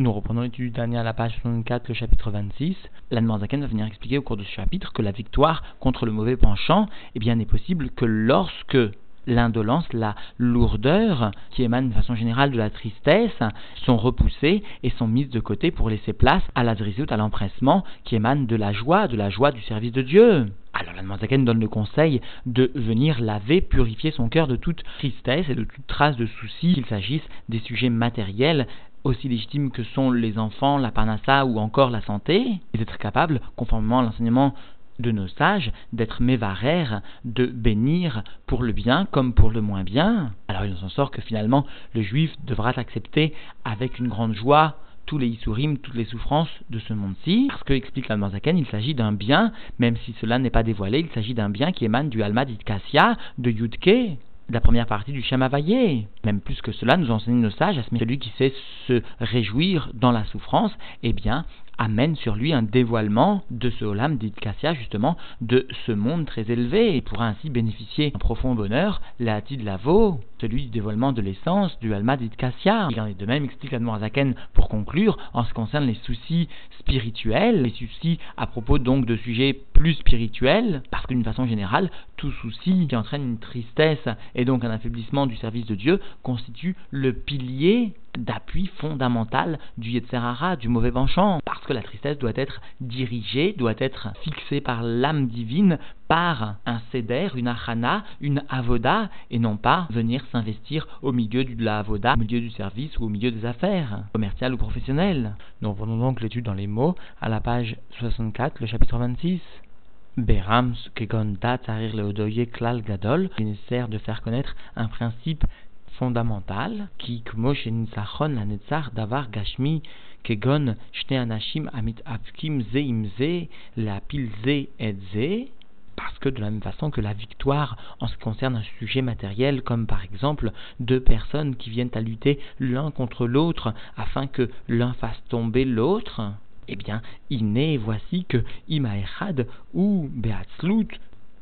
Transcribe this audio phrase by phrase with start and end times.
[0.00, 2.74] Nous reprenons l'étude du dernier à la page 64, le chapitre 26.
[3.10, 6.38] L'Anne va venir expliquer au cours de ce chapitre que la victoire contre le mauvais
[6.38, 8.78] penchant eh bien, n'est possible que lorsque
[9.26, 13.42] l'indolence, la lourdeur qui émane de façon générale de la tristesse
[13.84, 17.84] sont repoussées et sont mises de côté pour laisser place à la drisut, à l'empressement
[18.04, 20.46] qui émane de la joie, de la joie du service de Dieu.
[20.72, 25.46] Alors la Zaken donne le conseil de venir laver, purifier son cœur de toute tristesse
[25.50, 28.66] et de toute trace de soucis, qu'il s'agisse des sujets matériels
[29.04, 33.40] aussi légitimes que sont les enfants, la parnassa ou encore la santé, et d'être capable,
[33.56, 34.54] conformément à l'enseignement
[34.98, 40.32] de nos sages d'être mévarères, de bénir pour le bien comme pour le moins bien.
[40.48, 45.18] Alors il en sort que finalement le juif devra accepter avec une grande joie tous
[45.18, 48.94] les isurim, toutes les souffrances de ce monde-ci, parce que, explique la Zaken, il s'agit
[48.94, 52.22] d'un bien, même si cela n'est pas dévoilé, il s'agit d'un bien qui émane du
[52.22, 54.18] Alma d'Itkassia, de Yudke,
[54.50, 55.48] la première partie du Shem
[56.24, 58.52] Même plus que cela, nous enseignent nos sages, à celui qui sait
[58.86, 60.72] se réjouir dans la souffrance,
[61.02, 61.44] eh bien,
[61.78, 66.96] amène sur lui un dévoilement de ce Olam d'Idkassia, justement, de ce monde très élevé,
[66.96, 69.64] et pourra ainsi bénéficier d'un profond bonheur, la de
[70.40, 72.88] celui du dévoilement de l'essence du Alma d'Idkassia.
[72.90, 76.48] Il en est de même, explique Zaken pour conclure, en ce qui concerne les soucis
[76.78, 81.90] spirituels, les soucis à propos donc de sujets plus spirituels, parce que d'une façon générale,
[82.16, 86.76] tout souci qui entraîne une tristesse et donc un affaiblissement du service de Dieu constitue
[86.90, 92.60] le pilier d'appui fondamental du Yetzerara, du mauvais penchant, parce que la tristesse doit être
[92.80, 99.38] dirigée, doit être fixée par l'âme divine, par un céder, une achana, une avoda, et
[99.38, 103.08] non pas venir s'investir au milieu de la avoda, au milieu du service ou au
[103.08, 105.36] milieu des affaires, commerciales ou professionnelles.
[105.62, 109.40] Nous reprenons donc l'étude dans les mots à la page 64, le chapitre 26.
[110.16, 115.44] Berams kegon tarir leodoye klal gadol, il est nécessaire de faire connaître un principe
[116.00, 117.22] fondamental qui
[118.94, 119.82] davar gashmi
[120.24, 120.74] kegon
[121.74, 122.62] amit apkim
[123.76, 125.52] lapil ze et
[125.96, 129.02] parce que de la même façon que la victoire en ce qui concerne un sujet
[129.02, 134.48] matériel, comme par exemple deux personnes qui viennent à lutter l'un contre l'autre afin que
[134.68, 136.22] l'un fasse tomber l'autre,
[136.68, 140.88] eh bien, il n'est voici que Imaechad ou Beatzlut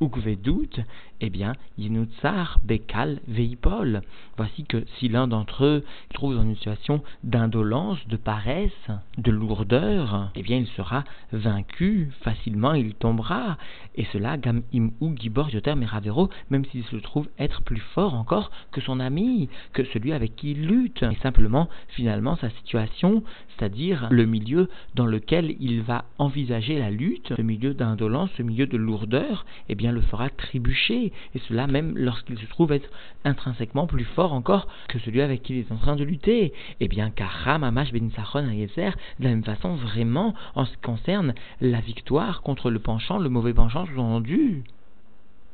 [0.01, 0.81] ou doute,
[1.21, 4.03] eh bien, Yinutsar, Bekal, Veipol.
[4.37, 5.85] Voici que si l'un d'entre eux
[6.15, 12.75] trouve dans une situation d'indolence, de paresse, de lourdeur, eh bien, il sera vaincu facilement,
[12.75, 13.59] il tombera.
[13.97, 18.15] Et cela, Gam Im ou Gibor Yoter Meravero, même s'il se trouve être plus fort
[18.15, 21.03] encore que son ami, que celui avec qui il lutte.
[21.03, 23.25] Et simplement, finalement, sa situation,
[23.57, 28.67] c'est-à-dire le milieu dans lequel il va envisager la lutte, ce milieu d'indolence, ce milieu
[28.67, 32.89] de lourdeur, eh bien, le fera trébucher, et cela même lorsqu'il se trouve être
[33.25, 36.45] intrinsèquement plus fort encore que celui avec qui il est en train de lutter.
[36.47, 40.81] Et eh bien, Karam, Amash, Ben Ayezer, de la même façon, vraiment, en ce qui
[40.83, 44.65] concerne la victoire contre le penchant, le mauvais penchant sous-entendu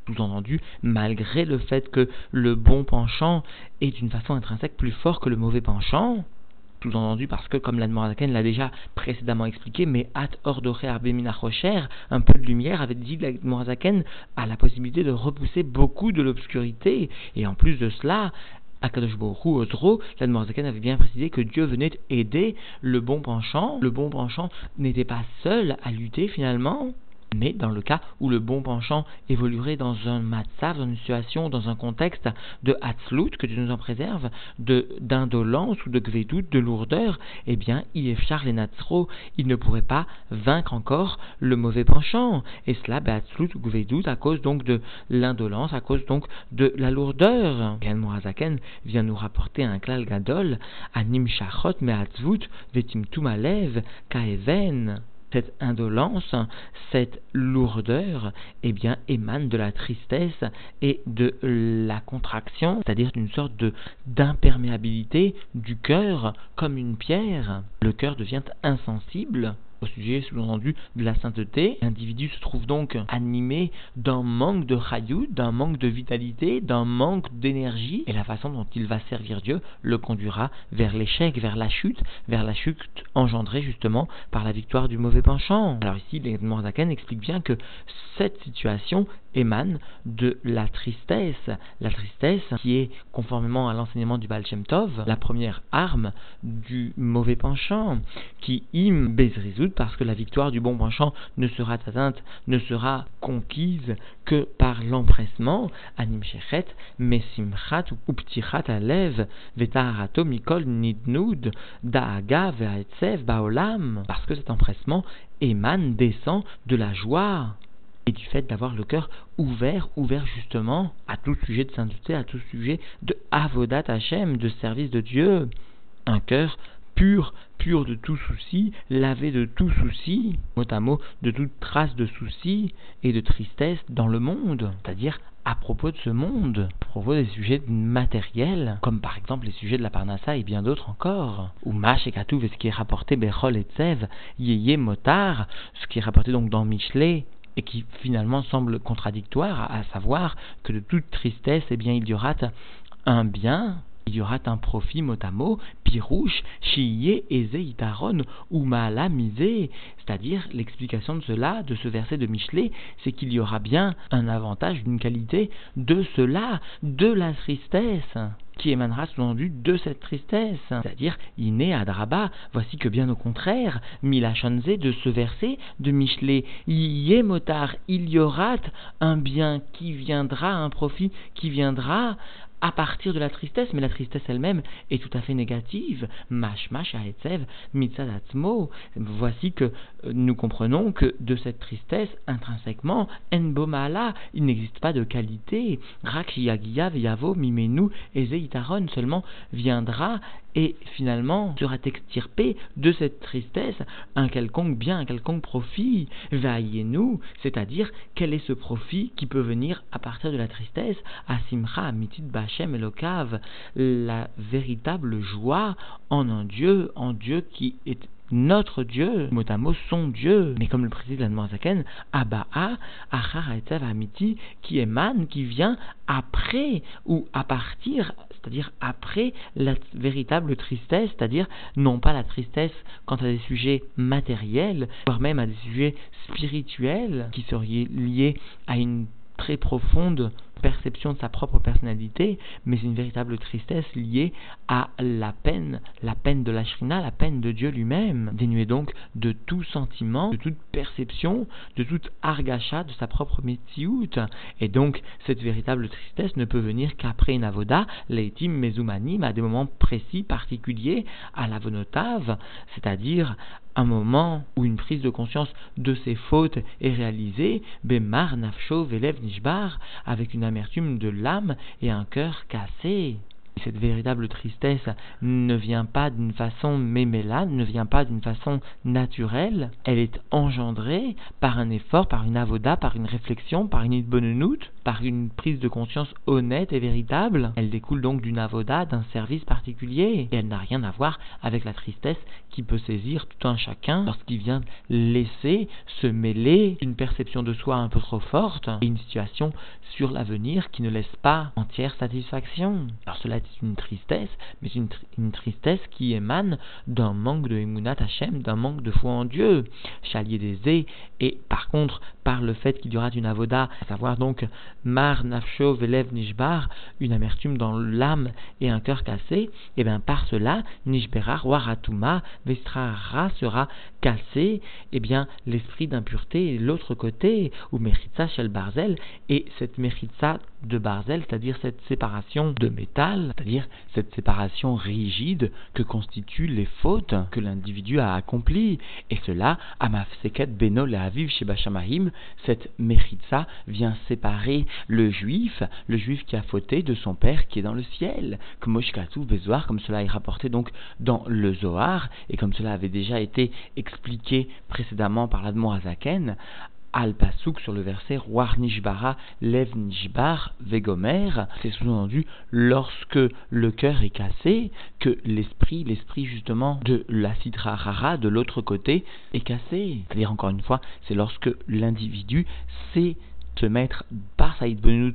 [0.06, 3.42] sous-entendu, malgré le fait que le bon penchant
[3.80, 6.24] est d'une façon intrinsèque plus fort que le mauvais penchant,
[6.84, 11.80] sous-entendu parce que, comme l'Admorazaken l'a déjà précédemment expliqué, mais at ordoré rocher,
[12.10, 14.04] un peu de lumière avait dit l'Admorazaken
[14.36, 17.08] a la possibilité de repousser beaucoup de l'obscurité.
[17.36, 18.32] Et en plus de cela,
[18.82, 23.78] Akadosh Borou Ozro, l'Admorazaken avait bien précisé que Dieu venait aider le bon penchant.
[23.80, 26.92] Le bon penchant n'était pas seul à lutter finalement.
[27.34, 31.48] Mais dans le cas où le bon penchant évoluerait dans un matzav, dans une situation,
[31.48, 32.28] dans un contexte
[32.62, 37.56] de hatzlut, que Dieu nous en préserve, de d'indolence ou de gvedut, de lourdeur, eh
[37.56, 38.54] bien, il est char les
[39.36, 42.42] il ne pourrait pas vaincre encore le mauvais penchant.
[42.66, 44.80] Et cela, hatzlut ou gvedut, à cause donc de
[45.10, 47.78] l'indolence, à cause donc de la lourdeur.
[47.80, 50.58] Gan Morazaken vient nous rapporter un klal gadol,
[50.94, 51.92] anim shachot me
[52.74, 55.00] vetim tumalev kaeven
[55.34, 56.34] cette indolence,
[56.92, 60.44] cette lourdeur, eh bien, émane de la tristesse
[60.80, 63.74] et de la contraction, c'est-à-dire d'une sorte de
[64.06, 67.64] d'imperméabilité du cœur comme une pierre.
[67.82, 71.78] Le cœur devient insensible au sujet sous-entendu de la sainteté.
[71.82, 77.32] L'individu se trouve donc animé d'un manque de rayout, d'un manque de vitalité, d'un manque
[77.38, 81.68] d'énergie, et la façon dont il va servir Dieu le conduira vers l'échec, vers la
[81.68, 82.78] chute, vers la chute
[83.14, 85.78] engendrée justement par la victoire du mauvais penchant.
[85.80, 87.56] Alors ici, les Morzaken explique bien que
[88.16, 91.50] cette situation émane de la tristesse.
[91.80, 94.44] La tristesse qui est, conformément à l'enseignement du Baal
[95.06, 97.98] la première arme du mauvais penchant,
[98.40, 99.14] qui im
[99.76, 104.82] parce que la victoire du bon penchant ne sera atteinte, ne sera conquise que par
[104.82, 106.66] l'empressement, anim shechet,
[106.98, 109.26] mesimchat ou ptichat alev,
[109.56, 111.50] vetaharato mikol nidnud,
[111.82, 115.04] daaga ve'aetsev baolam, parce que cet empressement
[115.40, 117.56] émane, descend de la joie
[118.06, 119.08] et du fait d'avoir le cœur
[119.38, 124.48] ouvert, ouvert justement à tout sujet de sainteté, à tout sujet de avodat Hashem, de
[124.48, 125.48] service de Dieu.
[126.06, 126.58] Un cœur
[126.94, 131.94] pur, pur de tout souci, lavé de tout souci, mot à mot, de toute trace
[131.96, 132.72] de souci
[133.02, 137.26] et de tristesse dans le monde, c'est-à-dire à propos de ce monde, à propos des
[137.26, 141.50] sujets matériels, comme par exemple les sujets de la Parnassa et bien d'autres encore.
[141.64, 144.06] Ou Mash et Katouv, ce qui est rapporté Bechol et Tsev,
[144.38, 149.84] Yeye Motar, ce qui est rapporté donc dans Michelet, et qui finalement semble contradictoire, à
[149.92, 152.34] savoir que de toute tristesse, eh bien, il y aura
[153.06, 158.64] un bien, il y aura un profit mot à mot, pirouche, chiye, eze, itaron, ou
[158.64, 159.08] maala,
[159.38, 162.70] C'est-à-dire, l'explication de cela, de ce verset de Michelet,
[163.02, 168.18] c'est qu'il y aura bien un avantage, une qualité de cela, de la tristesse
[168.58, 170.58] qui émanera sous-entendu de cette tristesse.
[170.68, 176.44] C'est-à-dire, iné adraba, voici que bien au contraire, milachanze de ce verset de Michelet,
[177.22, 178.56] motar, il y aura
[179.00, 182.16] un bien qui viendra, un profit qui viendra
[182.64, 186.08] à partir de la tristesse, mais la tristesse elle-même est tout à fait négative.
[186.30, 187.44] Mash mash aetzev
[187.74, 188.70] mitzadatzmo.
[188.96, 195.04] Voici que euh, nous comprenons que de cette tristesse, intrinsèquement, enbomala, il n'existe pas de
[195.04, 195.78] qualité.
[196.04, 200.20] Rak yavo mimenu ezeitaron seulement viendra
[200.54, 203.76] et finalement sera extirpé de cette tristesse
[204.16, 206.08] un quelconque bien, un quelconque profit.
[206.32, 210.96] Vaillez-nous, c'est-à-dire quel est ce profit qui peut venir à partir de la tristesse?
[211.28, 213.40] Asimcha amitit bachem elokav,
[213.76, 215.76] la véritable joie
[216.10, 220.54] en un Dieu, en Dieu qui est notre Dieu, mot à mot son Dieu.
[220.58, 222.78] Mais comme le précise la Zaken, Aba'a,
[223.10, 223.50] Achar
[223.82, 225.76] Amiti, qui émane, qui vient
[226.06, 232.72] après ou à partir, c'est-à-dire après la véritable tristesse, c'est-à-dire non pas la tristesse
[233.06, 235.94] quant à des sujets matériels, voire même à des sujets
[236.28, 239.06] spirituels qui seraient liés à une
[239.36, 240.30] très profonde
[240.60, 244.32] perception de sa propre personnalité, mais une véritable tristesse liée
[244.68, 248.92] à la peine, la peine de la shrina, la peine de Dieu lui-même, dénuée donc
[249.14, 251.46] de tout sentiment, de toute perception,
[251.76, 254.08] de toute argacha de sa propre métiout.
[254.60, 259.66] Et donc, cette véritable tristesse ne peut venir qu'après une avoda, mezumanim, à des moments
[259.66, 262.38] précis, particuliers, à la vonotave,
[262.74, 263.36] c'est-à-dire
[263.76, 269.22] un moment où une prise de conscience de ses fautes est réalisée, Bemar Nafsho Velev
[269.22, 273.16] Nishbar, avec une amertume de l'âme et un cœur cassé.
[273.62, 274.88] Cette véritable tristesse
[275.22, 281.16] ne vient pas d'une façon mémélade, ne vient pas d'une façon naturelle, elle est engendrée
[281.40, 285.60] par un effort, par une avoda, par une réflexion, par une idbonenout, par une prise
[285.60, 287.52] de conscience honnête et véritable.
[287.56, 291.64] Elle découle donc d'une avoda, d'un service particulier, et elle n'a rien à voir avec
[291.64, 292.18] la tristesse
[292.50, 294.60] qui peut saisir tout un chacun lorsqu'il vient
[294.90, 295.68] laisser
[296.00, 299.52] se mêler une perception de soi un peu trop forte et une situation
[299.96, 302.86] sur l'avenir qui ne laisse pas entière satisfaction.
[303.06, 304.30] Alors cela est une tristesse,
[304.62, 304.88] mais une,
[305.18, 309.64] une tristesse qui émane d'un manque de Emunat Hashem, d'un manque de foi en Dieu,
[310.02, 310.86] chalier des
[311.20, 314.46] et par contre, par le fait qu'il y aura une avoda, à savoir donc
[314.84, 316.68] mar nafsho velev nishbar,
[317.00, 322.22] une amertume dans l'âme et un cœur cassé, et eh bien par cela, nishbera waratuma
[322.46, 323.68] vestrara sera
[324.00, 324.60] cassé, et
[324.92, 328.96] eh bien l'esprit d'impureté l'autre côté, ou meritza shel barzel,
[329.28, 335.82] et cette meritza de barzel, c'est-à-dire cette séparation de métal, c'est-à-dire cette séparation rigide que
[335.82, 338.78] constituent les fautes que l'individu a accomplies,
[339.10, 341.54] et cela, amafseket benol aviv sheba
[342.44, 347.58] cette meritza vient séparer le juif, le juif qui a fauté de son père qui
[347.58, 348.74] est dans le ciel, comme
[349.66, 354.48] comme cela est rapporté donc dans le Zohar, et comme cela avait déjà été expliqué
[354.68, 356.36] précédemment par l'Admor Azaken,
[356.94, 361.28] al pasuk sur le verset Roar Nishbara Lev Nishbar Vegomer,
[361.60, 363.18] c'est sous-entendu lorsque
[363.50, 364.70] le cœur est cassé,
[365.00, 370.04] que l'esprit, l'esprit justement de la Sidra Rara de l'autre côté est cassé.
[370.06, 372.46] C'est-à-dire encore une fois, c'est lorsque l'individu
[372.94, 373.16] sait
[373.56, 374.04] se mettre
[374.36, 374.66] par sa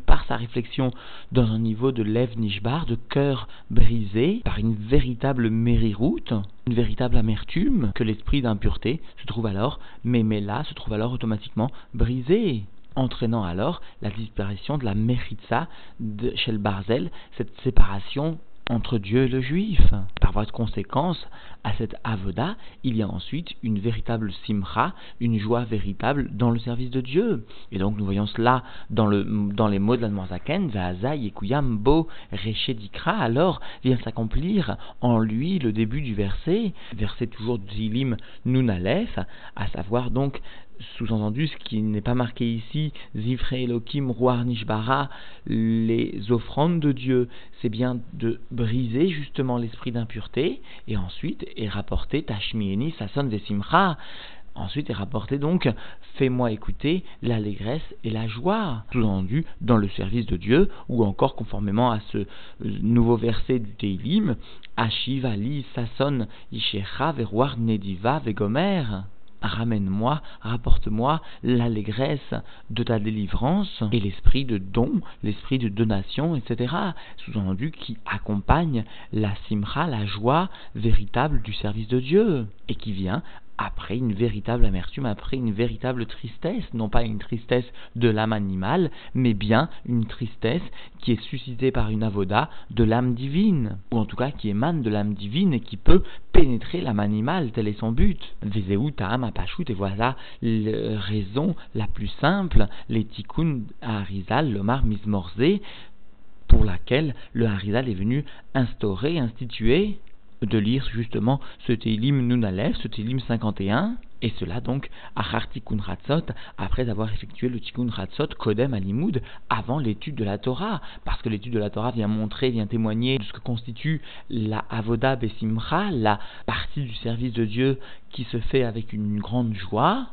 [0.05, 0.91] par sa réflexion,
[1.31, 6.34] dans un niveau de lève nishbar, de cœur brisé, par une véritable mériroute,
[6.67, 11.12] une véritable amertume, que l'esprit d'impureté se trouve alors, mais, mais là, se trouve alors
[11.12, 12.63] automatiquement brisé.
[12.96, 15.67] entraînant alors la disparition de la Meritza
[16.00, 19.81] de Shel Barzel, cette séparation entre Dieu et le juif.
[20.21, 21.27] Par voie de conséquence,
[21.63, 26.59] à cette avoda, il y a ensuite une véritable simcha, une joie véritable dans le
[26.59, 27.45] service de Dieu.
[27.71, 29.23] Et donc nous voyons cela dans, le,
[29.53, 32.07] dans les mots de la Zaken, Vahaza Yekuyam Bo
[32.67, 39.19] Dikra, alors vient s'accomplir en lui le début du verset, verset toujours d'Ilim Nunalef,
[39.55, 40.41] à savoir donc
[40.98, 45.09] sous-entendu, ce qui n'est pas marqué ici, Zifre Elohim, Roi Nishbara,
[45.48, 47.29] les offrandes de Dieu,
[47.62, 53.98] c'est bien de briser justement l'esprit d'impureté, et ensuite est rapporté Tashmieni, Sasson Vesimcha.
[54.55, 55.69] Ensuite est rapporté donc
[56.15, 61.91] Fais-moi écouter l'allégresse et la joie, sous-entendu dans le service de Dieu, ou encore conformément
[61.91, 62.25] à ce euh,
[62.59, 64.36] nouveau verset du Teilim,
[64.75, 68.83] Ashivali Sasson Ishecha Veroar Nediva Vegomer
[69.41, 72.34] ramène-moi, rapporte-moi l'allégresse
[72.69, 76.75] de ta délivrance et l'esprit de don, l'esprit de donation, etc.
[77.17, 83.24] Sous-entendu qui accompagne la simra, la joie véritable du service de Dieu et qui vient
[83.59, 87.65] après une véritable amertume, après une véritable tristesse, non pas une tristesse
[87.97, 90.61] de l'âme animale, mais bien une tristesse
[90.99, 94.81] qui est suscitée par une avoda de l'âme divine, ou en tout cas qui émane
[94.81, 98.35] de l'âme divine et qui peut pénétrer l'âme animale, tel est son but.
[98.41, 105.59] Vezeu ta'am apashut, et voilà la raison la plus simple, les tikkun Harizal, l'omar mismorze,
[106.47, 108.23] pour laquelle le Harizal est venu
[108.55, 109.99] instaurer, instituer
[110.41, 116.25] de lire justement ce Teilim Nunalef, ce Teilim 51, et cela donc à Hartikun Ratzot,
[116.58, 121.29] après avoir effectué le Tikkun Ratzot Kodem Alimoud, avant l'étude de la Torah, parce que
[121.29, 125.91] l'étude de la Torah vient montrer, vient témoigner de ce que constitue la Avoda Besimcha,
[125.91, 127.79] la partie du service de Dieu
[128.12, 130.08] qui se fait avec une grande joie,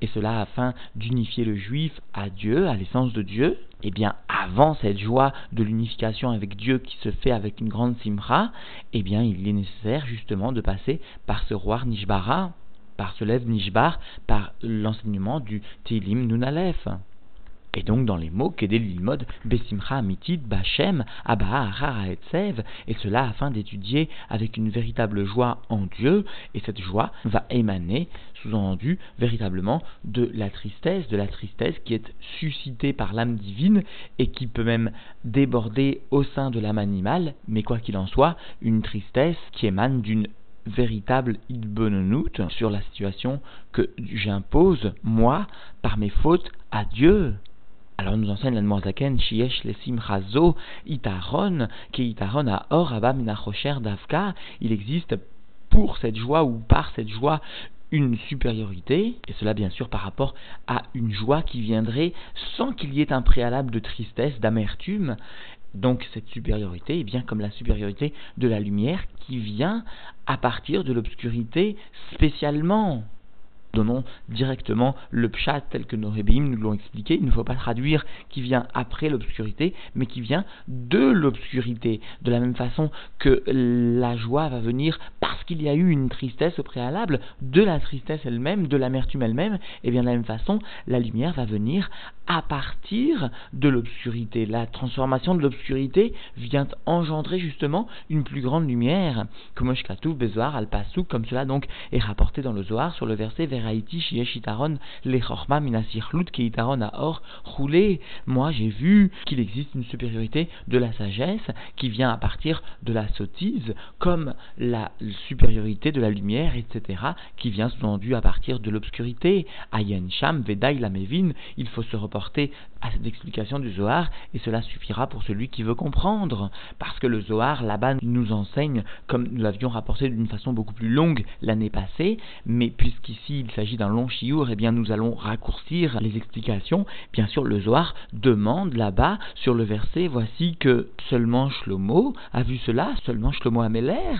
[0.00, 4.74] et cela afin d'unifier le juif à Dieu, à l'essence de Dieu, eh bien, avant
[4.74, 8.52] cette joie de l'unification avec Dieu qui se fait avec une grande simra,
[8.92, 12.52] eh bien, il est nécessaire justement de passer par ce roi Nishbara,
[12.96, 16.88] par ce lève Nishbar, par l'enseignement du Tilim Nunalef.
[17.76, 21.70] Et donc dans les mots Kedel Lilmod, Besimcha Amitit, Bachem, Abba
[22.08, 27.44] Etsev, et cela afin d'étudier avec une véritable joie en Dieu, et cette joie va
[27.50, 28.08] émaner,
[28.42, 33.82] sous-entendu, véritablement de la tristesse, de la tristesse qui est suscitée par l'âme divine
[34.18, 34.90] et qui peut même
[35.24, 40.00] déborder au sein de l'âme animale, mais quoi qu'il en soit, une tristesse qui émane
[40.00, 40.28] d'une
[40.64, 43.40] véritable idbonenout sur la situation
[43.72, 45.46] que j'impose, moi,
[45.82, 47.34] par mes fautes, à Dieu.
[47.98, 50.54] Alors nous enseigne l'Admorzaken, Shiesh Lesim Chazo,
[50.86, 55.16] Itaron, qui Itaron a Or Abba Davka, il existe
[55.70, 57.40] pour cette joie ou par cette joie
[57.92, 60.34] une supériorité, et cela bien sûr par rapport
[60.66, 62.12] à une joie qui viendrait
[62.56, 65.16] sans qu'il y ait un préalable de tristesse, d'amertume.
[65.74, 69.84] Donc cette supériorité est bien comme la supériorité de la lumière qui vient
[70.26, 71.76] à partir de l'obscurité
[72.12, 73.04] spécialement
[73.76, 77.14] donnons directement le pshat tel que nos rébéim nous l'ont expliqué.
[77.14, 82.00] Il ne faut pas traduire qui vient après l'obscurité, mais qui vient de l'obscurité.
[82.22, 86.08] De la même façon que la joie va venir parce qu'il y a eu une
[86.08, 90.12] tristesse au préalable, de la tristesse elle-même, de l'amertume elle-même, et eh bien de la
[90.12, 91.90] même façon, la lumière va venir
[92.26, 94.46] à partir de l'obscurité.
[94.46, 99.26] La transformation de l'obscurité vient engendrer justement une plus grande lumière.
[99.54, 99.74] Comme
[101.26, 105.60] cela donc est rapporté dans le Zohar sur le verset vers Haïti, Shieshitaron, les Chorma,
[105.60, 108.00] Minasirlut, Keitaron, Or, roulé.
[108.26, 112.92] Moi, j'ai vu qu'il existe une supériorité de la sagesse qui vient à partir de
[112.92, 114.92] la sottise, comme la
[115.28, 117.00] supériorité de la lumière, etc.,
[117.36, 119.46] qui vient sous-entendu à partir de l'obscurité.
[119.72, 124.62] Ayen Sham, Vedaï, Lamevin, il faut se reporter à cette explication du Zohar, et cela
[124.62, 126.50] suffira pour celui qui veut comprendre.
[126.78, 130.88] Parce que le Zohar, là-bas, nous enseigne, comme nous l'avions rapporté d'une façon beaucoup plus
[130.88, 136.00] longue l'année passée, mais puisqu'ici il s'agit d'un long chiour, eh bien nous allons raccourcir
[136.00, 136.84] les explications.
[137.12, 142.58] Bien sûr, le Zohar demande là-bas sur le verset, voici que seulement Shlomo a vu
[142.58, 144.16] cela, seulement Shlomo Ameler.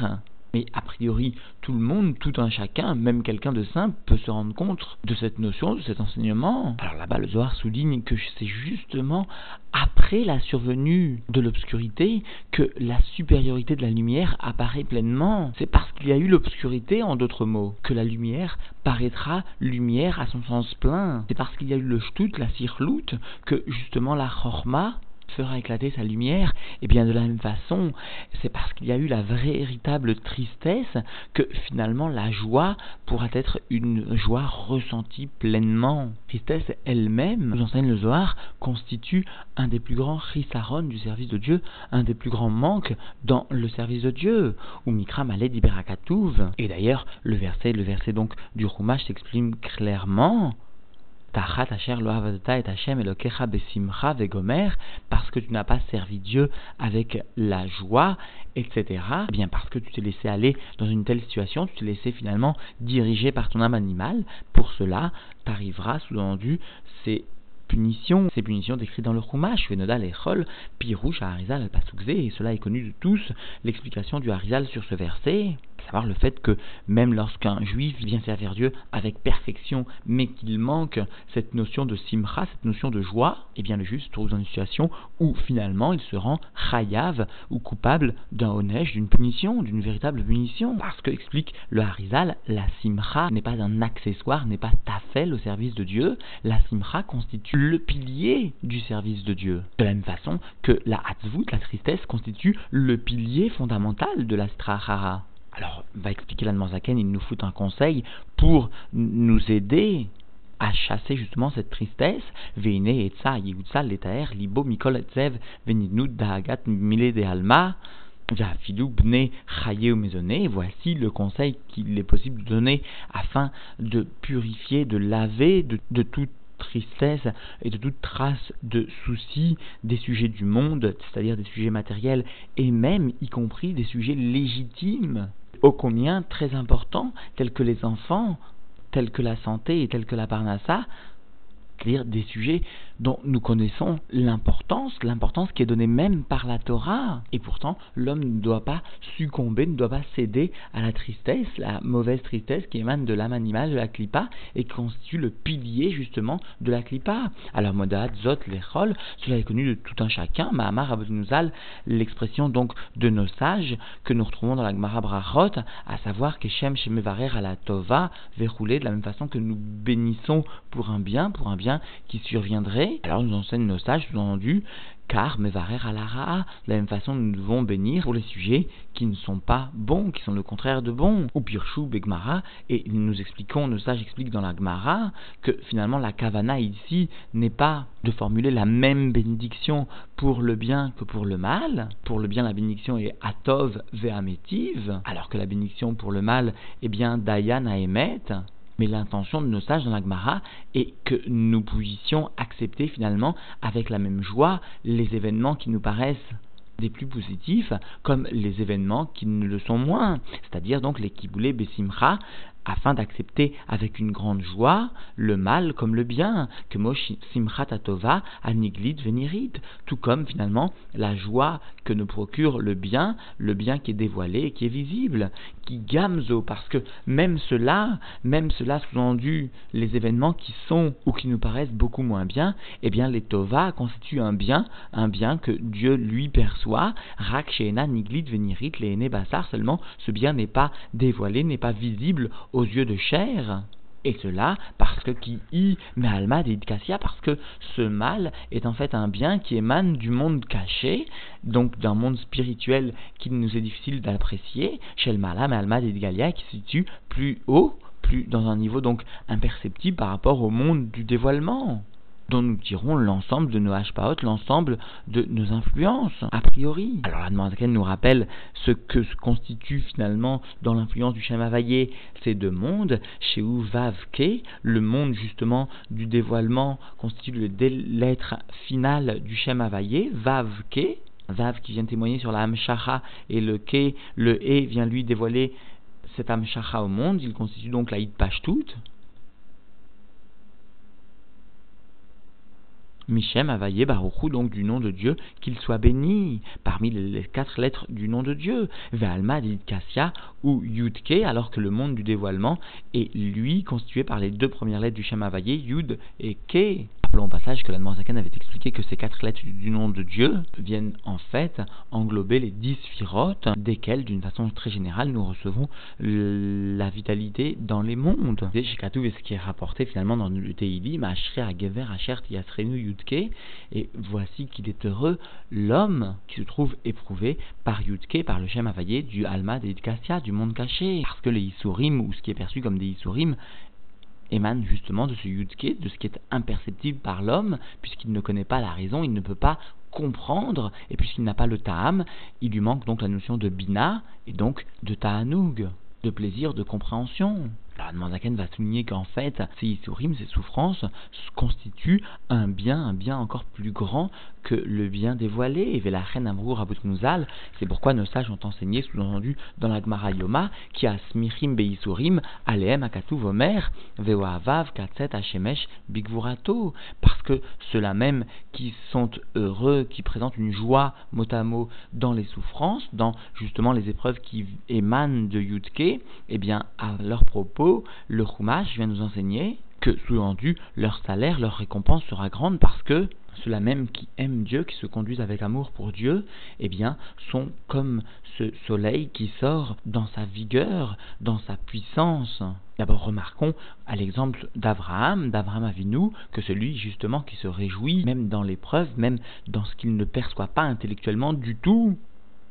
[0.56, 4.30] Mais a priori, tout le monde, tout un chacun, même quelqu'un de simple, peut se
[4.30, 6.76] rendre compte de cette notion, de cet enseignement.
[6.78, 9.26] Alors là-bas, le Zohar souligne que c'est justement
[9.74, 12.22] après la survenue de l'obscurité
[12.52, 15.52] que la supériorité de la lumière apparaît pleinement.
[15.58, 20.18] C'est parce qu'il y a eu l'obscurité, en d'autres mots, que la lumière paraîtra lumière
[20.20, 21.26] à son sens plein.
[21.28, 23.04] C'est parce qu'il y a eu le shtut, la sirlout,
[23.44, 27.92] que justement la chorma fera éclater sa lumière, et eh bien de la même façon,
[28.40, 30.96] c'est parce qu'il y a eu la véritable tristesse
[31.34, 36.10] que finalement la joie pourra être une joie ressentie pleinement.
[36.28, 39.24] Tristesse elle-même, nous enseigne le Zohar, constitue
[39.56, 43.46] un des plus grands chisaron du service de Dieu, un des plus grands manques dans
[43.50, 44.56] le service de Dieu,
[44.86, 46.50] ou Mikra Malé d'Iberakatouv.
[46.58, 50.54] Et d'ailleurs, le verset, le verset donc du Rumash s'exprime clairement
[55.10, 58.16] parce que tu n'as pas servi Dieu avec la joie,
[58.54, 59.02] etc.
[59.28, 62.12] Eh bien parce que tu t'es laissé aller dans une telle situation, tu t'es laissé
[62.12, 64.24] finalement diriger par ton âme animale.
[64.54, 65.12] Pour cela,
[65.44, 66.58] t'arriveras sous-entendu
[67.04, 67.26] ces
[67.68, 70.46] punitions, ces punitions décrites dans le Chumash, Venodal et Chol,
[70.78, 71.68] Pirouche à al
[72.08, 73.20] et cela est connu de tous,
[73.64, 78.54] l'explication du Harizal sur ce verset savoir le fait que même lorsqu'un juif vient servir
[78.54, 81.00] Dieu avec perfection, mais qu'il manque
[81.34, 84.38] cette notion de simcha, cette notion de joie, eh bien le juif se trouve dans
[84.38, 84.90] une situation
[85.20, 86.40] où finalement il se rend
[86.70, 90.76] chayav ou coupable d'un onesh, d'une punition, d'une véritable punition.
[90.76, 95.38] Parce que, explique le Harizal, la simcha n'est pas un accessoire, n'est pas tafel au
[95.38, 96.18] service de Dieu.
[96.44, 99.62] La simcha constitue le pilier du service de Dieu.
[99.78, 104.48] De la même façon que la hatzvut, la tristesse, constitue le pilier fondamental de la
[104.48, 105.24] strahara.
[105.56, 108.04] Alors, va expliquer la Zaken, il nous fout un conseil
[108.36, 110.06] pour nous aider
[110.58, 112.22] à chasser justement cette tristesse.
[112.58, 117.76] Letaer libo mikol etzev dahagat de alma.
[120.50, 122.82] Voici le conseil qu'il est possible de donner
[123.14, 127.26] afin de purifier, de laver de, de toute tristesse
[127.62, 132.24] et de toute trace de soucis des sujets du monde, c'est-à-dire des sujets matériels
[132.56, 135.30] et même y compris des sujets légitimes
[135.72, 138.38] combien très importants, tels que les enfants,
[138.90, 140.86] tels que la santé et tels que la parnassa,
[141.78, 142.62] c'est-à-dire des sujets
[143.00, 147.22] dont nous connaissons l'importance, l'importance qui est donnée même par la Torah.
[147.32, 148.82] Et pourtant, l'homme ne doit pas
[149.16, 153.32] succomber, ne doit pas céder à la tristesse, la mauvaise tristesse qui émane de l'âme
[153.32, 157.30] animale, de la clipa, et qui constitue le pilier justement de la clipa.
[157.54, 160.50] Alors, Modat, Zot, Lechol, cela est connu de tout un chacun.
[160.52, 161.52] Mahamar Abunuzal,
[161.86, 166.48] l'expression donc de nos sages que nous retrouvons dans la Gemara Brachot, à savoir que
[166.48, 171.00] Shem Shemevarer à la Tova, verroulé de la même façon que nous bénissons pour un
[171.00, 174.64] bien, pour un bien qui surviendrait alors nous enseignent nos sages, sous-entendu,
[175.08, 179.14] car mevarer la de la même façon nous devons bénir pour les sujets qui ne
[179.14, 183.68] sont pas bons, qui sont le contraire de bons, ou Pirshu Begmara, et nous expliquons,
[183.68, 185.12] nos sages expliquent dans la Gemara
[185.42, 190.92] que finalement la kavana ici n'est pas de formuler la même bénédiction pour le bien
[190.98, 191.88] que pour le mal.
[192.04, 196.54] Pour le bien, la bénédiction est Atov Ve'ametiv, alors que la bénédiction pour le mal
[196.82, 198.22] est bien Dayan Aemet.
[198.78, 200.42] Mais l'intention de nos sages dans la
[200.74, 206.16] est que nous puissions accepter finalement avec la même joie les événements qui nous paraissent
[206.78, 211.52] des plus positifs comme les événements qui ne le sont moins, c'est-à-dire donc les kiboulé
[211.52, 212.18] besimcha
[212.66, 218.22] afin d'accepter avec une grande joie le mal comme le bien, que Mosh Simchat Atova
[218.42, 219.52] Aniglid Venirit,
[219.86, 224.40] tout comme finalement la joie que nous procure le bien, le bien qui est dévoilé
[224.40, 225.30] et qui est visible,
[225.64, 231.28] qui gamzo, parce que même cela, même cela sous-entendu, les événements qui sont ou qui
[231.28, 235.52] nous paraissent beaucoup moins bien, eh bien les Tova constituent un bien, un bien que
[235.52, 241.58] Dieu lui perçoit, Rak Niglid Venirit Lehene Basar, seulement ce bien n'est pas dévoilé, n'est
[241.58, 243.64] pas visible aux yeux de chair.
[244.04, 245.40] Et cela parce que qui
[245.96, 246.42] mais alma
[247.00, 247.38] parce que
[247.76, 251.06] ce mal est en fait un bien qui émane du monde caché,
[251.42, 256.32] donc d'un monde spirituel qui nous est difficile d'apprécier, chez le mala mais alma galia
[256.32, 260.88] qui se situe plus haut, plus dans un niveau donc imperceptible par rapport au monde
[260.90, 261.82] du dévoilement
[262.28, 267.00] dont nous tirons l'ensemble de nos hashpaot, l'ensemble de nos influences, a priori.
[267.04, 268.26] Alors la demande nous rappelle
[268.64, 271.92] ce que se constitue finalement dans l'influence du Shem Havayé
[272.24, 278.36] ces deux mondes, chez où Vavke, le monde justement du dévoilement, constitue le l'être
[278.66, 283.94] final du Shem Havayé, Vavke, Vav qui vient témoigner sur la Hamshacha, et le Ke,
[284.14, 285.52] le E vient lui dévoiler
[286.16, 288.64] cette Hamshacha au monde, il constitue donc la Pashtut,
[293.08, 297.86] Michem Avaye Baruchou, donc du nom de Dieu, qu'il soit béni parmi les quatre lettres
[297.88, 298.68] du nom de Dieu.
[298.92, 302.58] Ve'alma Kassia ou Yudke, alors que le monde du dévoilement
[302.94, 306.86] est lui constitué par les deux premières lettres du Shem Avaye, Yud et Ke.
[307.16, 310.34] Rappelons passage que la Zaken avait expliqué que ces quatre lettres du nom de Dieu
[310.58, 316.90] viennent en fait englober les dix sphirotes, desquelles, d'une façon très générale, nous recevons la
[316.90, 318.46] vitalité dans les mondes.
[318.52, 321.10] C'est ce qui est rapporté finalement dans le Teilim,
[322.58, 323.30] Yudke,
[323.72, 325.18] et voici qu'il est heureux
[325.50, 330.20] l'homme qui se trouve éprouvé par Yudke, par le Shem Avayé du Alma et Kassia,
[330.20, 331.00] du monde caché.
[331.02, 333.36] Parce que les Isurim, ou ce qui est perçu comme des Isurim,
[334.30, 338.44] émane justement de ce yudke, de ce qui est imperceptible par l'homme, puisqu'il ne connaît
[338.44, 339.58] pas la raison, il ne peut pas
[339.90, 342.04] comprendre, et puisqu'il n'a pas le ta'am,
[342.40, 345.70] il lui manque donc la notion de bina, et donc de ta'anoug,
[346.02, 347.50] de plaisir, de compréhension.
[347.78, 350.84] Alors, Manzaken va souligner qu'en fait, ces isurim, ces souffrances,
[351.34, 354.10] constituent un bien, un bien encore plus grand
[354.42, 355.60] que le bien dévoilé.
[355.60, 355.82] Et
[357.58, 362.20] c'est pourquoi nos sages ont enseigné, sous-entendu dans la Gemara Yoma, qui a Smirim Beisurim,
[362.46, 363.60] Aleem Akatu Vomer,
[363.98, 366.72] Veoavav, Katset Hashemesh, Bigvurato.
[367.00, 367.40] Parce que
[367.72, 372.88] ceux-là même qui sont heureux, qui présentent une joie mot à mot dans les souffrances,
[372.92, 377.65] dans justement les épreuves qui émanent de Yudke, eh bien, à leur propos,
[378.08, 383.08] le Chumash vient nous enseigner que, sous-entendu, leur salaire, leur récompense sera grande parce que
[383.44, 386.24] ceux-là même qui aiment Dieu, qui se conduisent avec amour pour Dieu,
[386.58, 386.96] eh bien,
[387.30, 388.02] sont comme
[388.38, 392.42] ce soleil qui sort dans sa vigueur, dans sa puissance.
[392.78, 393.54] D'abord, remarquons
[393.86, 399.18] à l'exemple d'Abraham, d'Abraham Avinu, que celui justement qui se réjouit, même dans l'épreuve, même
[399.48, 401.96] dans ce qu'il ne perçoit pas intellectuellement du tout,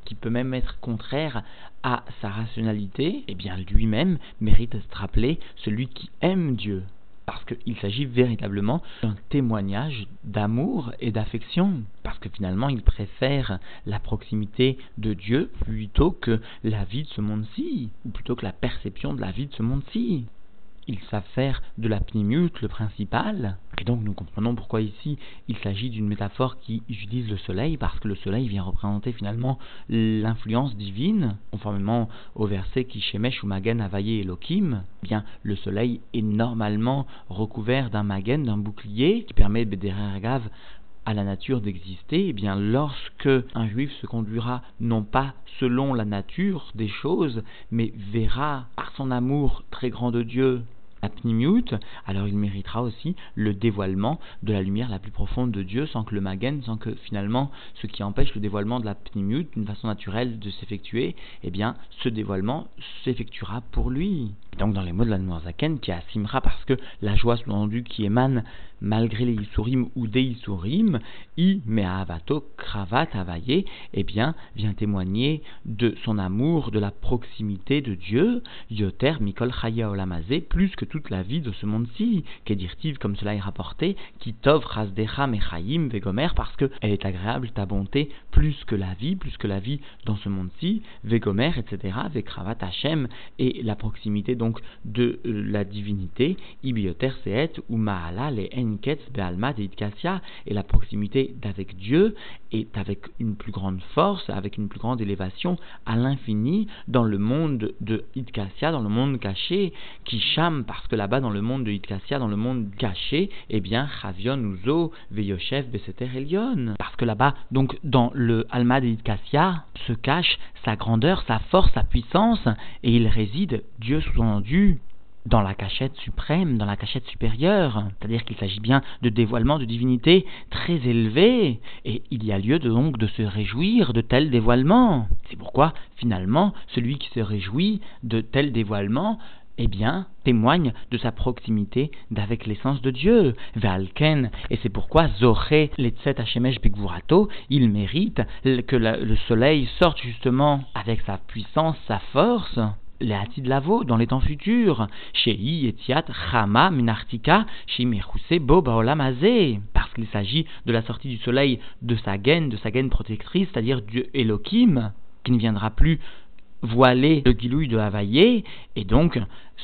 [0.06, 1.44] qui peut même être contraire
[1.84, 6.84] à sa rationalité, eh bien lui-même mérite d'être appelé celui qui aime Dieu.
[7.26, 11.82] Parce qu'il s'agit véritablement d'un témoignage d'amour et d'affection.
[12.04, 17.22] Parce que finalement, il préfère la proximité de Dieu plutôt que la vie de ce
[17.22, 20.28] monde-ci, ou plutôt que la perception de la vie de ce monde-ci
[20.88, 23.58] il s'affaire de la pnimute, le principal.
[23.80, 25.18] Et donc nous comprenons pourquoi ici
[25.48, 29.60] il s'agit d'une métaphore qui utilise le soleil, parce que le soleil vient représenter finalement
[29.90, 34.84] l'influence divine, conformément au verset qui Shemesh ou Magen Avaye Elohim.
[35.04, 40.50] Eh bien, le soleil est normalement recouvert d'un magen, d'un bouclier, qui permet Bederagav
[41.06, 46.06] à la nature d'exister, eh bien lorsque un juif se conduira non pas selon la
[46.06, 50.64] nature des choses, mais verra par son amour très grand de Dieu
[52.08, 56.04] alors il méritera aussi le dévoilement de la lumière la plus profonde de Dieu sans
[56.04, 59.66] que le magen, sans que finalement ce qui empêche le dévoilement de la pnimiut d'une
[59.66, 62.68] façon naturelle de s'effectuer, eh bien ce dévoilement
[63.04, 64.32] s'effectuera pour lui.
[64.58, 68.06] donc dans les mots de la Zaken, qui assimera parce que la joie sous qui
[68.06, 68.44] émane
[68.82, 71.00] malgré les Isurim ou des Isurim,
[71.38, 77.96] i me'avato kravat avaye, eh bien, vient témoigner de son amour, de la proximité de
[77.96, 82.56] Dieu, yoter mikol chaya olamazé, plus que toute la vie de ce monde-ci, qu'est
[83.00, 87.66] comme cela est rapporté, qui tov rasdecha mechayim vegomer, parce que elle est agréable, ta
[87.66, 92.58] bonté, plus que la vie, plus que la vie dans ce monde-ci, vegomer, etc., vekravat
[92.62, 93.08] Hashem,
[93.40, 98.50] et la proximité donc de euh, la divinité, ibioter seet ou maala les
[100.48, 102.16] et la proximité d'avec Dieu
[102.52, 107.18] est avec une plus grande force, avec une plus grande élévation à l'infini dans le
[107.18, 109.74] monde de Idkassia, dans le monde caché,
[110.04, 113.60] qui chame parce que là-bas dans le monde de Idkassia, dans le monde caché, eh
[113.60, 116.76] bien, Chavion Uzo, Veyoshev, Beseter Elion.
[116.78, 121.72] Parce que là-bas, donc dans le Alma de Idkassia, se cache sa grandeur, sa force,
[121.74, 122.48] sa puissance,
[122.84, 124.80] et il réside, Dieu sous-entendu,
[125.26, 129.66] dans la cachette suprême, dans la cachette supérieure, c'est-à-dire qu'il s'agit bien de dévoilement de
[129.66, 135.08] divinité très élevé, et il y a lieu donc de se réjouir de tel dévoilement.
[135.30, 139.18] C'est pourquoi, finalement, celui qui se réjouit de tel dévoilement,
[139.58, 145.72] eh bien, témoigne de sa proximité d'avec l'essence de Dieu, Valken, et c'est pourquoi Zoré,
[145.78, 152.60] Letzet Hashemesh Bigvurato, il mérite que le soleil sorte justement avec sa puissance, sa force,
[153.02, 157.86] les de Lavo dans les temps futurs, chez Etiat Chama Minartika, chez
[158.40, 162.72] Bo Baolamazé, parce qu'il s'agit de la sortie du soleil de sa gaine, de sa
[162.72, 166.00] gaine protectrice, c'est-à-dire Dieu Elohim, qui ne viendra plus
[166.62, 168.44] voiler le guilouille de Havaïe,
[168.76, 169.20] et donc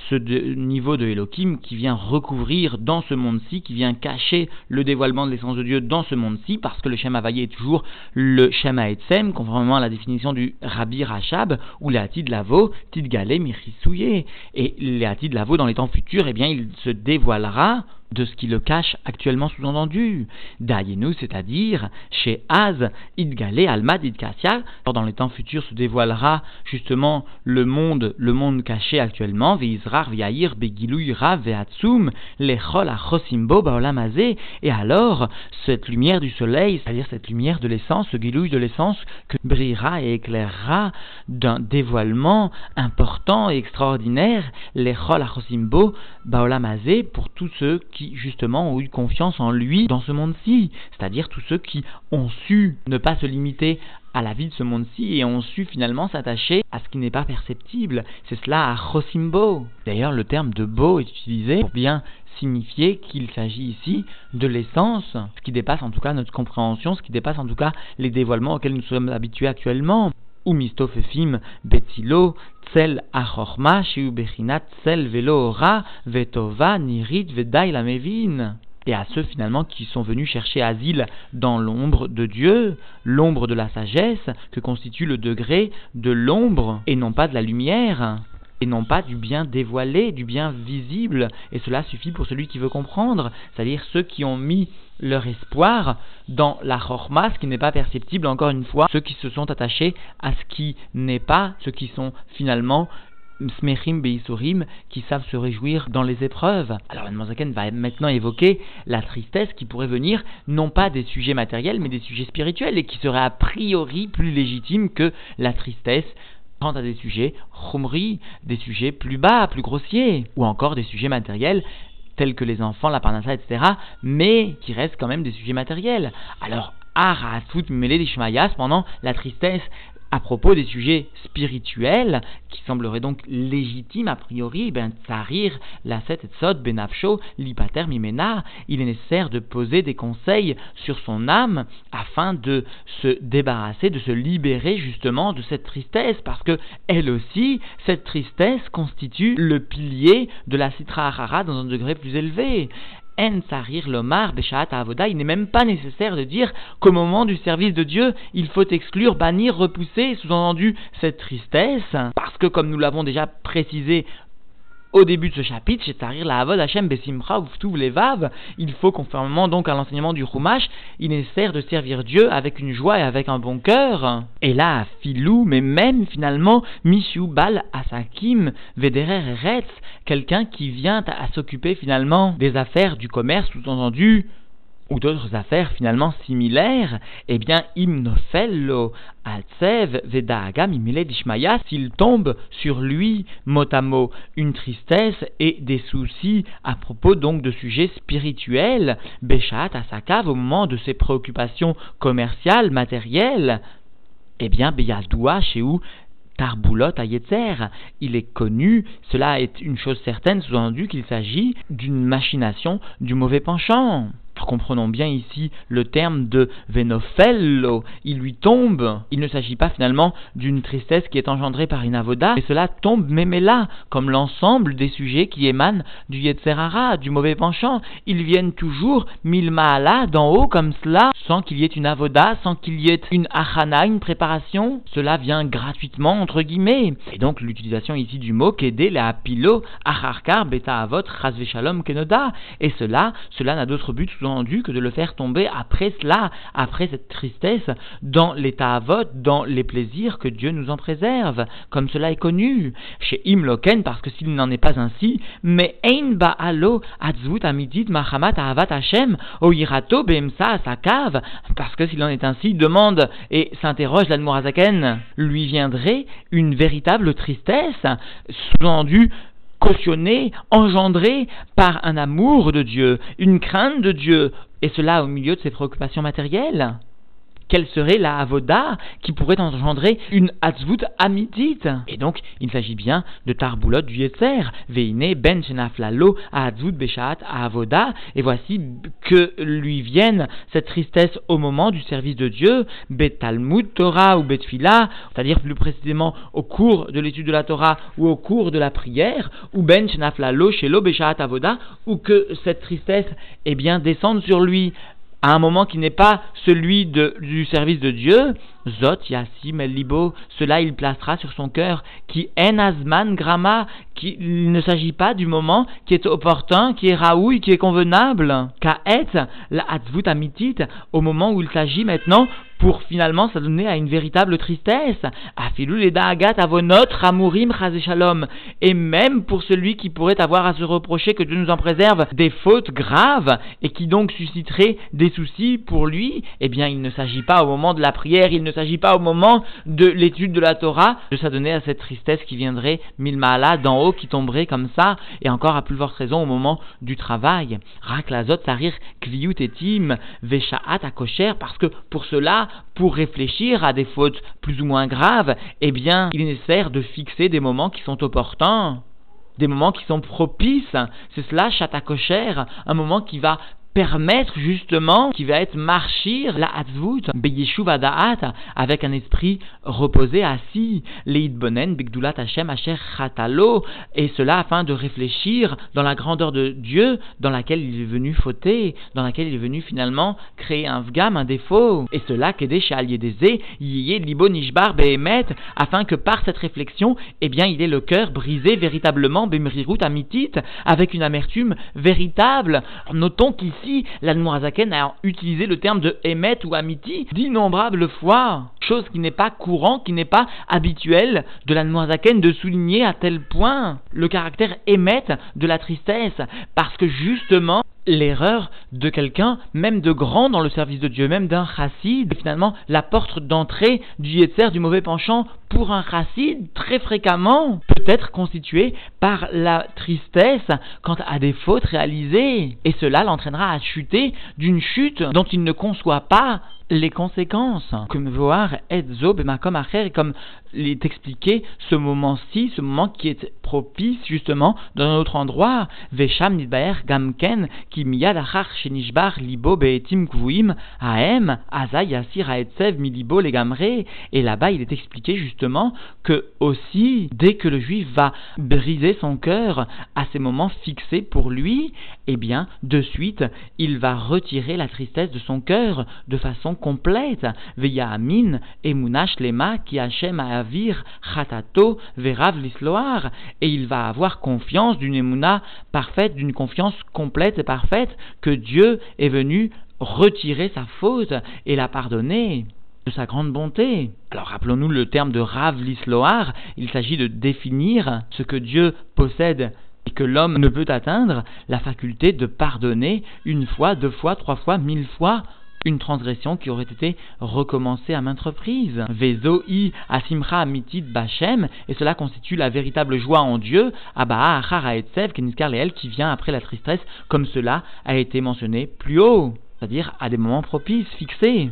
[0.09, 5.25] ce niveau de Elohim qui vient recouvrir dans ce monde-ci, qui vient cacher le dévoilement
[5.25, 8.51] de l'essence de Dieu dans ce monde-ci, parce que le Shem Havaïe est toujours le
[8.51, 14.25] Shem Haetzem, conformément à la définition du Rabbi Rachab, ou le Hatid Lavo, Tidgale Mirisouye.
[14.53, 18.35] Et le Hatid Lavo, dans les temps futurs, eh bien, il se dévoilera de ce
[18.35, 20.27] qui le cache actuellement sous-entendu.
[20.59, 27.65] Dayenu, c'est-à-dire chez Az, Idgale, Almad, Idkassia, dans les temps futurs se dévoilera justement le
[27.65, 29.80] monde, le monde caché actuellement, Nizrar
[34.63, 35.29] Et alors,
[35.65, 40.01] cette lumière du soleil, c'est-à-dire cette lumière de l'essence, ce Gilouï de l'essence, que brillera
[40.01, 40.91] et éclairera
[41.27, 45.93] d'un dévoilement important et extraordinaire, Lechol Achosimbo
[46.25, 51.29] Baolamazé, pour tous ceux qui, justement, ont eu confiance en lui dans ce monde-ci, c'est-à-dire
[51.29, 53.79] tous ceux qui ont su ne pas se limiter
[54.13, 57.11] à la vie de ce monde-ci et ont su finalement s'attacher à ce qui n'est
[57.11, 58.03] pas perceptible.
[58.27, 59.67] C'est cela à Chosimbo.
[59.85, 62.03] D'ailleurs, le terme de beau est utilisé pour bien
[62.39, 67.01] signifier qu'il s'agit ici de l'essence, ce qui dépasse en tout cas notre compréhension, ce
[67.01, 70.11] qui dépasse en tout cas les dévoilements auxquels nous sommes habitués actuellement.
[70.43, 72.35] Ou mistofefim betilo
[72.71, 77.83] tsel achorma tsel velo ora vetova nirit vedai la
[78.85, 83.53] et à ceux finalement qui sont venus chercher asile dans l'ombre de Dieu, l'ombre de
[83.53, 88.21] la sagesse, que constitue le degré de l'ombre et non pas de la lumière,
[88.61, 92.59] et non pas du bien dévoilé, du bien visible, et cela suffit pour celui qui
[92.59, 97.57] veut comprendre, c'est-à-dire ceux qui ont mis leur espoir dans la chorma, ce qui n'est
[97.57, 101.55] pas perceptible, encore une fois, ceux qui se sont attachés à ce qui n'est pas,
[101.65, 102.87] ceux qui sont finalement
[103.49, 106.77] smechim beisurim, qui savent se réjouir dans les épreuves.
[106.89, 111.79] Alors Zaken va maintenant évoquer la tristesse qui pourrait venir non pas des sujets matériels,
[111.79, 116.05] mais des sujets spirituels, et qui serait a priori plus légitime que la tristesse
[116.59, 117.33] quant à des sujets
[117.71, 121.63] chumri, des sujets plus bas, plus grossiers, ou encore des sujets matériels
[122.17, 123.63] tels que les enfants, la parnassa, etc.,
[124.03, 126.11] mais qui restent quand même des sujets matériels.
[126.41, 128.05] Alors, Aratout mêlé
[128.57, 129.61] pendant la tristesse
[130.11, 136.23] à propos des sujets spirituels, qui sembleraient donc légitimes a priori, ben tsarir, la set
[136.23, 141.65] et sod, benafsho, lipater mimena, il est nécessaire de poser des conseils sur son âme
[141.91, 142.65] afin de
[143.01, 148.67] se débarrasser, de se libérer justement de cette tristesse, parce que elle aussi, cette tristesse
[148.71, 152.69] constitue le pilier de la citra harara dans un degré plus élevé.
[153.21, 154.33] En sarir lomar
[154.71, 158.47] avoda, il n'est même pas nécessaire de dire qu'au moment du service de Dieu, il
[158.47, 161.83] faut exclure, bannir, repousser, sous-entendu, cette tristesse,
[162.15, 164.07] parce que comme nous l'avons déjà précisé
[164.93, 167.43] au début de ce chapitre, chez Tarir la Havod Hashem Besimcha
[167.75, 172.03] les Vav, il faut, conformément donc à l'enseignement du Chumash, il est nécessaire de servir
[172.03, 174.23] Dieu avec une joie et avec un bon cœur.
[174.41, 179.67] Et là, Filou, mais même finalement, Mishu Bal Asakim Vederer Eretz,
[180.05, 184.27] quelqu'un qui vient à s'occuper finalement des affaires du commerce, sous-entendu,
[184.91, 186.99] ou d'autres affaires finalement similaires,
[187.29, 188.91] eh bien, Imnofello
[189.23, 196.43] Altsev Vedagam Dishmaya, s'il tombe sur lui, mot à mot, une tristesse et des soucis
[196.65, 203.61] à propos donc de sujets spirituels, Beshat Asakav au moment de ses préoccupations commerciales, matérielles,
[204.41, 205.79] eh bien, Beyadoua chez où
[206.37, 207.69] Tarboulot à Yetzer.
[208.01, 213.39] Il est connu, cela est une chose certaine, sous-entendu qu'il s'agit d'une machination du mauvais
[213.39, 214.09] penchant
[214.45, 219.01] comprenons bien ici le terme de venofello, il lui tombe.
[219.11, 222.67] Il ne s'agit pas finalement d'une tristesse qui est engendrée par une avoda, mais cela
[222.67, 227.81] tombe même là, comme l'ensemble des sujets qui émanent du Yetzerara, du mauvais penchant.
[228.05, 232.35] Ils viennent toujours mille maala d'en haut comme cela, sans qu'il y ait une avoda,
[232.43, 234.81] sans qu'il y ait une achana, une préparation.
[234.93, 236.93] Cela vient gratuitement, entre guillemets.
[237.13, 241.03] Et donc l'utilisation ici du mot kede la pilo acharkar beta avot
[241.45, 242.33] shalom kenoda.
[242.59, 247.07] Et cela, cela n'a d'autre but que de le faire tomber après cela, après cette
[247.07, 247.69] tristesse,
[248.03, 252.73] dans l'état avot, dans les plaisirs que Dieu nous en préserve, comme cela est connu.
[252.99, 258.33] Chez Imloken, parce que s'il n'en est pas ainsi, mais ein ba'alo atzvut amidit mahamat
[258.37, 261.21] ahavat Hashem, oirato beemsa cave
[261.55, 267.85] parce que s'il en est ainsi, demande et s'interroge l'Admorazaken, lui viendrait une véritable tristesse,
[268.29, 269.09] sous-entendu
[269.61, 275.37] cautionné, engendré par un amour de Dieu, une crainte de Dieu, et cela au milieu
[275.37, 276.77] de ses préoccupations matérielles
[277.51, 281.59] quelle serait la avoda qui pourrait engendrer une atzvut amitit
[281.89, 287.93] Et donc, il s'agit bien de tarboulot du yetzer, veine ben shenaflalo atzvut beshat avoda,
[288.15, 288.61] et voici
[289.01, 294.89] que lui vienne cette tristesse au moment du service de Dieu, betalmud Torah ou betfila,
[295.13, 298.71] c'est-à-dire plus précisément au cours de l'étude de la Torah ou au cours de la
[298.71, 304.39] prière, ou ben shenaflalo shelo beshat avoda, ou que cette tristesse, eh bien, descende sur
[304.39, 304.71] lui
[305.21, 308.33] à un moment qui n'est pas celui du service de Dieu,
[308.79, 314.51] Zot Yassim El Libo, cela il placera sur son cœur, qui en Asman Grama, qu'il
[314.51, 319.07] ne s'agit pas du moment qui est opportun, qui est raoui, qui est convenable, Ka'et
[319.51, 320.55] la Hatzvut Amitit,
[320.91, 322.27] au moment où il s'agit maintenant
[322.61, 325.01] pour finalement s'adonner à une véritable tristesse.
[328.61, 332.05] Et même pour celui qui pourrait avoir à se reprocher que Dieu nous en préserve
[332.13, 336.91] des fautes graves et qui donc susciterait des soucis pour lui, eh bien il ne
[336.91, 340.31] s'agit pas au moment de la prière, il ne s'agit pas au moment de l'étude
[340.31, 344.07] de la Torah de s'adonner à cette tristesse qui viendrait mille malas d'en haut qui
[344.07, 347.57] tomberait comme ça et encore à plus forte raison au moment du travail.
[347.81, 354.21] Raklazot sarir kviyut etim veshaat akosher parce que pour cela, pour réfléchir à des fautes
[354.41, 358.03] plus ou moins graves, eh bien il est nécessaire de fixer des moments qui sont
[358.03, 358.83] opportuns
[359.37, 360.75] des moments qui sont propices.
[361.15, 361.49] C'est cela,
[361.81, 362.33] kosher,
[362.65, 363.39] un moment qui va
[363.73, 370.83] permettre justement, qui va être marchir la hatzvut, beyeshuv da'at, avec un esprit reposé, assis,
[371.05, 373.63] leid bonen, bigdulat Hashem, asher chatalo,
[373.95, 378.13] et cela afin de réfléchir dans la grandeur de Dieu, dans laquelle il est venu
[378.13, 382.59] fauter, dans laquelle il est venu finalement créer un vgam, un défaut, et cela qu'aider
[382.59, 387.67] chez Aliédézé, yé libo nishbar behemet, afin que par cette réflexion, eh bien, il ait
[387.67, 390.31] le cœur brisé véritablement, bemrirut amitit,
[390.65, 392.63] avec une amertume véritable.
[392.93, 398.85] Notons qu'ici, ici, l'Admorazaken a utilisé le terme de Emet ou Amiti d'innombrables fois, chose
[398.91, 403.79] qui n'est pas courant, qui n'est pas habituel de l'Admorazaken de souligner à tel point
[403.91, 406.21] le caractère Emet de la tristesse,
[406.55, 411.27] parce que justement, l'erreur de quelqu'un, même de grand dans le service de Dieu, même
[411.27, 416.79] d'un chassid, finalement la porte d'entrée du yetzer, du mauvais penchant, pour un chassid, très
[416.79, 420.47] fréquemment, peut être constituée par la tristesse
[420.81, 422.57] quant à des fautes réalisées.
[422.63, 427.75] Et cela l'entraînera à chuter d'une chute dont il ne conçoit pas les conséquences.
[427.89, 430.13] Comme voir Edzo Bemakom Acher, comme
[430.53, 435.67] est expliqué ce moment-ci, ce moment qui est propice justement dans un autre endroit.
[435.91, 442.29] Vesham Nidbaer Gamken, miyad achar shenishbar libo beetim kvuim aem aza yasir
[442.79, 443.85] milibo legamre.
[444.13, 445.40] Et là-bas, il est expliqué justement
[446.03, 451.29] que aussi, dès que le juif va briser son cœur à ces moments fixés pour
[451.29, 451.73] lui,
[452.07, 453.23] eh bien, de suite,
[453.57, 457.25] il va retirer la tristesse de son cœur de façon complète.
[457.57, 463.11] Veya amin emunash lema ki Hashem avir chatato verav l'isloar.
[463.41, 468.79] Et il va avoir confiance d'une emuna parfaite, d'une confiance complète et parfaite que Dieu
[468.99, 471.13] est venu retirer sa faute
[471.45, 472.45] et la pardonner
[472.85, 473.91] de sa grande bonté.
[474.11, 479.53] Alors rappelons-nous le terme de Rav l'Isloar, il s'agit de définir ce que Dieu possède
[479.85, 484.35] et que l'homme ne peut atteindre, la faculté de pardonner une fois, deux fois, trois
[484.35, 485.23] fois, mille fois
[485.65, 488.83] une transgression qui aurait été recommencée à maintes reprises.
[488.89, 495.11] Vezoi asimcha amitit bachem, et cela constitue la véritable joie en Dieu, Abaa achar etsev
[495.13, 500.09] keniskar qui vient après la tristesse, comme cela a été mentionné plus haut, c'est-à-dire à
[500.09, 501.51] des moments propices, fixés.